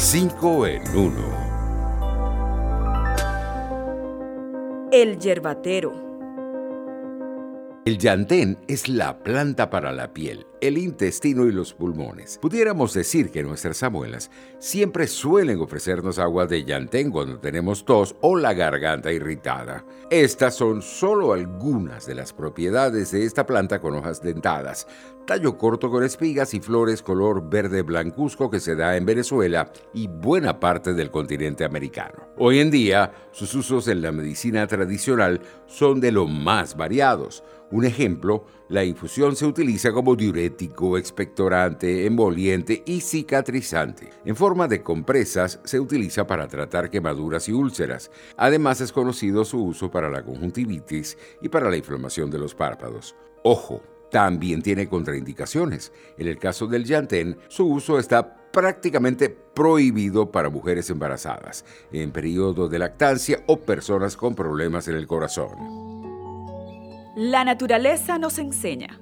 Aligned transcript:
5 0.00 0.66
en 0.68 0.82
1. 0.96 1.12
El 4.92 5.18
yerbatero. 5.18 5.92
El 7.84 7.98
yantén 7.98 8.58
es 8.68 8.88
la 8.88 9.18
planta 9.18 9.70
para 9.70 9.90
la 9.90 10.14
piel, 10.14 10.46
el 10.60 10.78
intestino 10.78 11.46
y 11.46 11.52
los 11.52 11.74
pulmones. 11.74 12.38
Pudiéramos 12.40 12.94
decir 12.94 13.30
que 13.30 13.42
nuestras 13.42 13.82
abuelas 13.82 14.30
siempre 14.58 15.06
suelen 15.06 15.60
ofrecernos 15.60 16.18
agua 16.18 16.46
de 16.46 16.64
yantén 16.64 17.10
cuando 17.10 17.38
tenemos 17.38 17.84
tos 17.84 18.16
o 18.20 18.36
la 18.36 18.54
garganta 18.54 19.12
irritada. 19.12 19.84
Estas 20.10 20.54
son 20.54 20.82
solo 20.82 21.32
algunas 21.32 22.06
de 22.06 22.14
las 22.14 22.32
propiedades 22.32 23.10
de 23.10 23.24
esta 23.24 23.46
planta 23.46 23.80
con 23.80 23.94
hojas 23.94 24.22
dentadas, 24.22 24.86
tallo 25.26 25.58
corto 25.58 25.90
con 25.90 26.02
espigas 26.02 26.54
y 26.54 26.60
flores 26.60 27.02
color 27.02 27.50
verde 27.50 27.82
blancuzco 27.82 28.50
que 28.50 28.60
se 28.60 28.74
da 28.74 28.96
en 28.96 29.04
Venezuela 29.04 29.70
y 29.92 30.08
buena 30.08 30.58
parte 30.58 30.94
del 30.94 31.10
continente 31.10 31.64
americano. 31.64 32.28
Hoy 32.38 32.60
en 32.60 32.70
día, 32.70 33.12
sus 33.30 33.54
usos 33.54 33.88
en 33.88 34.00
la 34.00 34.12
medicina 34.12 34.66
tradicional 34.66 35.40
son 35.66 36.00
de 36.00 36.12
lo 36.12 36.26
más 36.26 36.76
variados. 36.76 37.44
Un 37.70 37.84
ejemplo, 37.84 38.46
la 38.68 38.84
infusión 38.84 39.34
se 39.34 39.46
utiliza 39.46 39.92
como 39.92 40.14
diurético, 40.14 40.98
expectorante, 40.98 42.04
emoliente 42.04 42.82
y 42.84 43.00
cicatrizante. 43.00 44.10
En 44.24 44.36
forma 44.36 44.68
de 44.68 44.82
compresas 44.82 45.60
se 45.64 45.80
utiliza 45.80 46.26
para 46.26 46.46
tratar 46.48 46.90
quemaduras 46.90 47.48
y 47.48 47.52
úlceras. 47.52 48.10
Además 48.36 48.80
es 48.82 48.92
conocido 48.92 49.44
su 49.44 49.64
uso 49.64 49.90
para 49.90 50.10
la 50.10 50.22
conjuntivitis 50.22 51.16
y 51.40 51.48
para 51.48 51.70
la 51.70 51.76
inflamación 51.76 52.30
de 52.30 52.38
los 52.38 52.54
párpados. 52.54 53.16
Ojo, 53.42 53.82
también 54.10 54.60
tiene 54.60 54.88
contraindicaciones. 54.88 55.92
En 56.18 56.28
el 56.28 56.38
caso 56.38 56.66
del 56.66 56.84
Yantén, 56.84 57.38
su 57.48 57.66
uso 57.66 57.98
está 57.98 58.50
prácticamente 58.50 59.28
prohibido 59.30 60.30
para 60.30 60.50
mujeres 60.50 60.90
embarazadas, 60.90 61.64
en 61.92 62.10
periodo 62.10 62.68
de 62.68 62.78
lactancia 62.78 63.42
o 63.46 63.60
personas 63.60 64.16
con 64.16 64.34
problemas 64.34 64.88
en 64.88 64.96
el 64.96 65.06
corazón. 65.06 65.87
La 67.20 67.44
naturaleza 67.44 68.16
nos 68.16 68.38
enseña. 68.38 69.00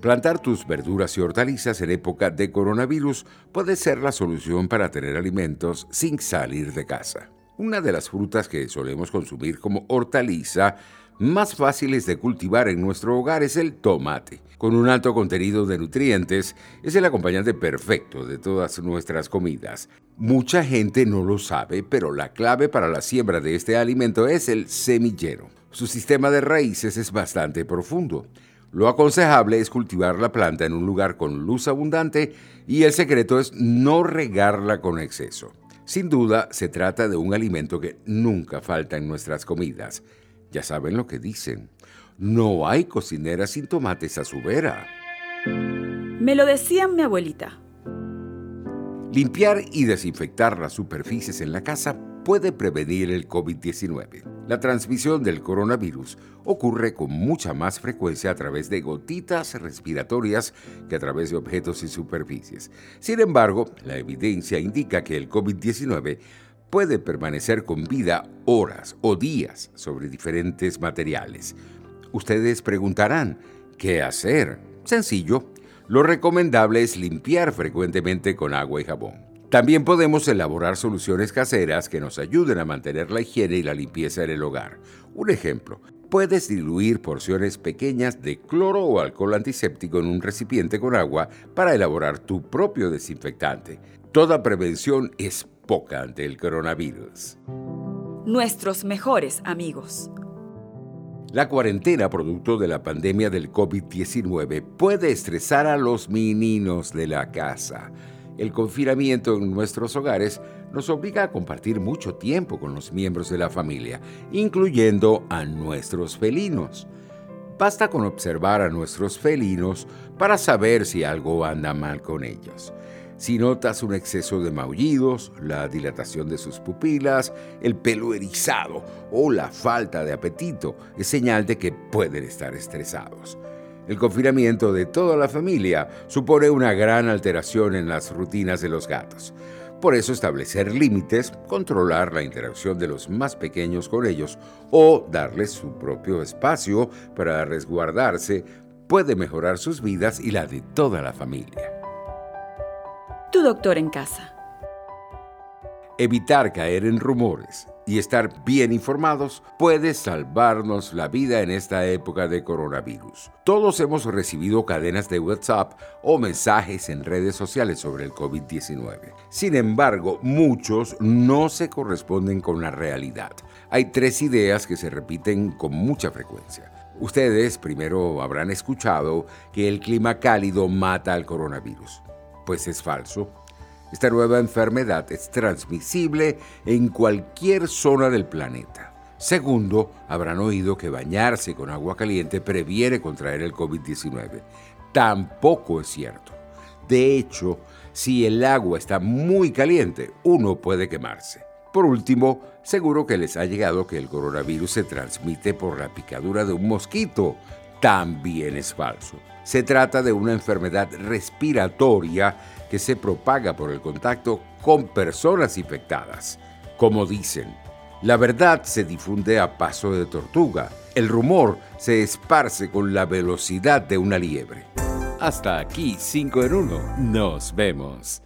Plantar 0.00 0.40
tus 0.40 0.66
verduras 0.66 1.16
y 1.16 1.20
hortalizas 1.20 1.80
en 1.80 1.92
época 1.92 2.30
de 2.30 2.50
coronavirus 2.50 3.24
puede 3.52 3.76
ser 3.76 3.98
la 3.98 4.10
solución 4.10 4.66
para 4.66 4.90
tener 4.90 5.16
alimentos 5.16 5.86
sin 5.92 6.18
salir 6.18 6.72
de 6.72 6.84
casa. 6.84 7.30
Una 7.58 7.80
de 7.80 7.92
las 7.92 8.10
frutas 8.10 8.48
que 8.48 8.68
solemos 8.68 9.12
consumir 9.12 9.60
como 9.60 9.86
hortaliza 9.86 10.78
más 11.20 11.54
fáciles 11.54 12.06
de 12.06 12.16
cultivar 12.16 12.66
en 12.66 12.80
nuestro 12.80 13.16
hogar 13.16 13.44
es 13.44 13.56
el 13.56 13.74
tomate. 13.74 14.42
Con 14.58 14.74
un 14.74 14.88
alto 14.88 15.14
contenido 15.14 15.64
de 15.64 15.78
nutrientes, 15.78 16.56
es 16.82 16.96
el 16.96 17.04
acompañante 17.04 17.54
perfecto 17.54 18.26
de 18.26 18.38
todas 18.38 18.80
nuestras 18.80 19.28
comidas. 19.28 19.88
Mucha 20.16 20.64
gente 20.64 21.06
no 21.06 21.22
lo 21.22 21.38
sabe, 21.38 21.84
pero 21.84 22.12
la 22.12 22.32
clave 22.32 22.68
para 22.68 22.88
la 22.88 23.00
siembra 23.00 23.38
de 23.38 23.54
este 23.54 23.76
alimento 23.76 24.26
es 24.26 24.48
el 24.48 24.68
semillero. 24.68 25.50
Su 25.76 25.86
sistema 25.86 26.30
de 26.30 26.40
raíces 26.40 26.96
es 26.96 27.12
bastante 27.12 27.66
profundo. 27.66 28.26
Lo 28.72 28.88
aconsejable 28.88 29.60
es 29.60 29.68
cultivar 29.68 30.18
la 30.18 30.32
planta 30.32 30.64
en 30.64 30.72
un 30.72 30.86
lugar 30.86 31.18
con 31.18 31.40
luz 31.44 31.68
abundante 31.68 32.32
y 32.66 32.84
el 32.84 32.94
secreto 32.94 33.38
es 33.38 33.52
no 33.52 34.02
regarla 34.02 34.80
con 34.80 34.98
exceso. 34.98 35.52
Sin 35.84 36.08
duda, 36.08 36.48
se 36.50 36.68
trata 36.68 37.08
de 37.08 37.18
un 37.18 37.34
alimento 37.34 37.78
que 37.78 37.98
nunca 38.06 38.62
falta 38.62 38.96
en 38.96 39.06
nuestras 39.06 39.44
comidas. 39.44 40.02
Ya 40.50 40.62
saben 40.62 40.96
lo 40.96 41.06
que 41.06 41.18
dicen. 41.18 41.68
No 42.16 42.66
hay 42.66 42.84
cocinera 42.84 43.46
sin 43.46 43.66
tomates 43.66 44.16
a 44.16 44.24
su 44.24 44.40
vera. 44.40 44.86
Me 45.44 46.34
lo 46.34 46.46
decía 46.46 46.88
mi 46.88 47.02
abuelita. 47.02 47.60
Limpiar 49.12 49.60
y 49.72 49.84
desinfectar 49.84 50.58
las 50.58 50.72
superficies 50.72 51.42
en 51.42 51.52
la 51.52 51.60
casa 51.60 51.98
puede 52.26 52.50
prevenir 52.50 53.12
el 53.12 53.28
COVID-19. 53.28 54.24
La 54.48 54.58
transmisión 54.58 55.22
del 55.22 55.42
coronavirus 55.42 56.18
ocurre 56.44 56.92
con 56.92 57.12
mucha 57.12 57.54
más 57.54 57.78
frecuencia 57.78 58.32
a 58.32 58.34
través 58.34 58.68
de 58.68 58.80
gotitas 58.80 59.54
respiratorias 59.54 60.52
que 60.88 60.96
a 60.96 60.98
través 60.98 61.30
de 61.30 61.36
objetos 61.36 61.84
y 61.84 61.88
superficies. 61.88 62.72
Sin 62.98 63.20
embargo, 63.20 63.70
la 63.84 63.96
evidencia 63.96 64.58
indica 64.58 65.04
que 65.04 65.16
el 65.16 65.28
COVID-19 65.28 66.18
puede 66.68 66.98
permanecer 66.98 67.64
con 67.64 67.84
vida 67.84 68.28
horas 68.44 68.96
o 69.02 69.14
días 69.14 69.70
sobre 69.76 70.08
diferentes 70.08 70.80
materiales. 70.80 71.54
Ustedes 72.10 72.60
preguntarán, 72.60 73.38
¿qué 73.78 74.02
hacer? 74.02 74.58
Sencillo, 74.82 75.52
lo 75.86 76.02
recomendable 76.02 76.82
es 76.82 76.96
limpiar 76.96 77.52
frecuentemente 77.52 78.34
con 78.34 78.52
agua 78.52 78.80
y 78.80 78.84
jabón. 78.84 79.25
También 79.50 79.84
podemos 79.84 80.26
elaborar 80.26 80.76
soluciones 80.76 81.32
caseras 81.32 81.88
que 81.88 82.00
nos 82.00 82.18
ayuden 82.18 82.58
a 82.58 82.64
mantener 82.64 83.12
la 83.12 83.20
higiene 83.20 83.56
y 83.56 83.62
la 83.62 83.74
limpieza 83.74 84.24
en 84.24 84.30
el 84.30 84.42
hogar. 84.42 84.80
Un 85.14 85.30
ejemplo, 85.30 85.80
puedes 86.10 86.48
diluir 86.48 87.00
porciones 87.00 87.56
pequeñas 87.56 88.22
de 88.22 88.40
cloro 88.40 88.84
o 88.84 88.98
alcohol 88.98 89.34
antiséptico 89.34 90.00
en 90.00 90.06
un 90.06 90.20
recipiente 90.20 90.80
con 90.80 90.96
agua 90.96 91.28
para 91.54 91.74
elaborar 91.74 92.18
tu 92.18 92.42
propio 92.42 92.90
desinfectante. 92.90 93.78
Toda 94.10 94.42
prevención 94.42 95.12
es 95.16 95.46
poca 95.66 96.02
ante 96.02 96.24
el 96.24 96.38
coronavirus. 96.38 97.38
Nuestros 98.26 98.84
mejores 98.84 99.42
amigos. 99.44 100.10
La 101.32 101.48
cuarentena 101.48 102.10
producto 102.10 102.56
de 102.56 102.66
la 102.66 102.82
pandemia 102.82 103.30
del 103.30 103.52
COVID-19 103.52 104.64
puede 104.76 105.10
estresar 105.10 105.66
a 105.66 105.76
los 105.76 106.08
meninos 106.08 106.92
de 106.92 107.06
la 107.06 107.30
casa. 107.30 107.92
El 108.38 108.52
confinamiento 108.52 109.36
en 109.36 109.50
nuestros 109.52 109.96
hogares 109.96 110.40
nos 110.72 110.90
obliga 110.90 111.22
a 111.22 111.30
compartir 111.30 111.80
mucho 111.80 112.14
tiempo 112.14 112.60
con 112.60 112.74
los 112.74 112.92
miembros 112.92 113.30
de 113.30 113.38
la 113.38 113.48
familia, 113.48 114.00
incluyendo 114.30 115.24
a 115.30 115.44
nuestros 115.44 116.18
felinos. 116.18 116.86
Basta 117.58 117.88
con 117.88 118.04
observar 118.04 118.60
a 118.60 118.68
nuestros 118.68 119.18
felinos 119.18 119.86
para 120.18 120.36
saber 120.36 120.84
si 120.84 121.04
algo 121.04 121.44
anda 121.44 121.72
mal 121.72 122.02
con 122.02 122.24
ellos. 122.24 122.74
Si 123.16 123.38
notas 123.38 123.82
un 123.82 123.94
exceso 123.94 124.42
de 124.42 124.50
maullidos, 124.50 125.32
la 125.40 125.68
dilatación 125.68 126.28
de 126.28 126.36
sus 126.36 126.60
pupilas, 126.60 127.32
el 127.62 127.74
pelo 127.74 128.12
erizado 128.12 128.84
o 129.10 129.30
la 129.32 129.48
falta 129.48 130.04
de 130.04 130.12
apetito, 130.12 130.76
es 130.98 131.06
señal 131.06 131.46
de 131.46 131.56
que 131.56 131.72
pueden 131.72 132.24
estar 132.24 132.54
estresados. 132.54 133.38
El 133.88 133.98
confinamiento 133.98 134.72
de 134.72 134.86
toda 134.86 135.16
la 135.16 135.28
familia 135.28 135.88
supone 136.08 136.50
una 136.50 136.72
gran 136.72 137.08
alteración 137.08 137.74
en 137.74 137.88
las 137.88 138.12
rutinas 138.12 138.60
de 138.60 138.68
los 138.68 138.88
gatos. 138.88 139.32
Por 139.80 139.94
eso 139.94 140.12
establecer 140.12 140.72
límites, 140.72 141.32
controlar 141.46 142.12
la 142.12 142.22
interacción 142.22 142.78
de 142.78 142.88
los 142.88 143.10
más 143.10 143.36
pequeños 143.36 143.88
con 143.88 144.06
ellos 144.06 144.38
o 144.70 145.06
darles 145.10 145.52
su 145.52 145.78
propio 145.78 146.22
espacio 146.22 146.90
para 147.14 147.44
resguardarse 147.44 148.44
puede 148.86 149.16
mejorar 149.16 149.58
sus 149.58 149.82
vidas 149.82 150.18
y 150.20 150.30
la 150.30 150.46
de 150.46 150.62
toda 150.74 151.02
la 151.02 151.12
familia. 151.12 151.72
Tu 153.30 153.42
doctor 153.42 153.76
en 153.76 153.90
casa. 153.90 154.35
Evitar 155.98 156.52
caer 156.52 156.84
en 156.84 157.00
rumores 157.00 157.68
y 157.86 157.98
estar 157.98 158.44
bien 158.44 158.70
informados 158.70 159.42
puede 159.58 159.94
salvarnos 159.94 160.92
la 160.92 161.08
vida 161.08 161.40
en 161.40 161.50
esta 161.50 161.86
época 161.86 162.28
de 162.28 162.44
coronavirus. 162.44 163.30
Todos 163.44 163.80
hemos 163.80 164.04
recibido 164.04 164.66
cadenas 164.66 165.08
de 165.08 165.20
WhatsApp 165.20 165.72
o 166.02 166.18
mensajes 166.18 166.90
en 166.90 167.02
redes 167.02 167.34
sociales 167.34 167.78
sobre 167.78 168.04
el 168.04 168.10
COVID-19. 168.12 169.14
Sin 169.30 169.56
embargo, 169.56 170.18
muchos 170.20 170.98
no 171.00 171.48
se 171.48 171.70
corresponden 171.70 172.42
con 172.42 172.60
la 172.60 172.70
realidad. 172.70 173.32
Hay 173.70 173.86
tres 173.86 174.20
ideas 174.20 174.66
que 174.66 174.76
se 174.76 174.90
repiten 174.90 175.52
con 175.52 175.72
mucha 175.72 176.10
frecuencia. 176.10 176.70
Ustedes 177.00 177.56
primero 177.56 178.20
habrán 178.20 178.50
escuchado 178.50 179.24
que 179.50 179.66
el 179.66 179.80
clima 179.80 180.18
cálido 180.18 180.68
mata 180.68 181.14
al 181.14 181.24
coronavirus. 181.24 182.02
Pues 182.44 182.68
es 182.68 182.82
falso. 182.82 183.45
Esta 183.92 184.10
nueva 184.10 184.38
enfermedad 184.40 185.10
es 185.12 185.30
transmisible 185.30 186.38
en 186.64 186.88
cualquier 186.88 187.68
zona 187.68 188.10
del 188.10 188.26
planeta. 188.26 188.92
Segundo, 189.16 189.92
habrán 190.08 190.40
oído 190.40 190.76
que 190.76 190.90
bañarse 190.90 191.54
con 191.54 191.70
agua 191.70 191.96
caliente 191.96 192.40
previene 192.40 193.00
contraer 193.00 193.42
el 193.42 193.52
COVID-19. 193.52 194.42
Tampoco 194.92 195.80
es 195.80 195.86
cierto. 195.86 196.32
De 196.88 197.16
hecho, 197.16 197.58
si 197.92 198.26
el 198.26 198.44
agua 198.44 198.78
está 198.78 198.98
muy 198.98 199.52
caliente, 199.52 200.10
uno 200.24 200.56
puede 200.56 200.88
quemarse. 200.88 201.44
Por 201.72 201.84
último, 201.84 202.40
seguro 202.62 203.06
que 203.06 203.18
les 203.18 203.36
ha 203.36 203.44
llegado 203.44 203.86
que 203.86 203.98
el 203.98 204.08
coronavirus 204.08 204.70
se 204.70 204.84
transmite 204.84 205.54
por 205.54 205.78
la 205.78 205.92
picadura 205.94 206.44
de 206.44 206.52
un 206.52 206.68
mosquito. 206.68 207.36
También 207.80 208.56
es 208.56 208.74
falso. 208.74 209.18
Se 209.44 209.62
trata 209.62 210.02
de 210.02 210.12
una 210.12 210.32
enfermedad 210.32 210.88
respiratoria 210.98 212.36
que 212.70 212.78
se 212.78 212.96
propaga 212.96 213.54
por 213.54 213.70
el 213.70 213.80
contacto 213.80 214.40
con 214.60 214.88
personas 214.88 215.56
infectadas. 215.56 216.38
Como 216.76 217.06
dicen, 217.06 217.54
la 218.02 218.16
verdad 218.16 218.62
se 218.64 218.84
difunde 218.84 219.38
a 219.38 219.56
paso 219.56 219.92
de 219.92 220.06
tortuga. 220.06 220.68
El 220.94 221.08
rumor 221.08 221.58
se 221.78 222.02
esparce 222.02 222.70
con 222.70 222.92
la 222.92 223.06
velocidad 223.06 223.82
de 223.82 223.98
una 223.98 224.18
liebre. 224.18 224.64
Hasta 225.20 225.58
aquí 225.58 225.96
5 225.98 226.44
en 226.44 226.54
1. 226.54 226.96
Nos 226.98 227.54
vemos. 227.54 228.22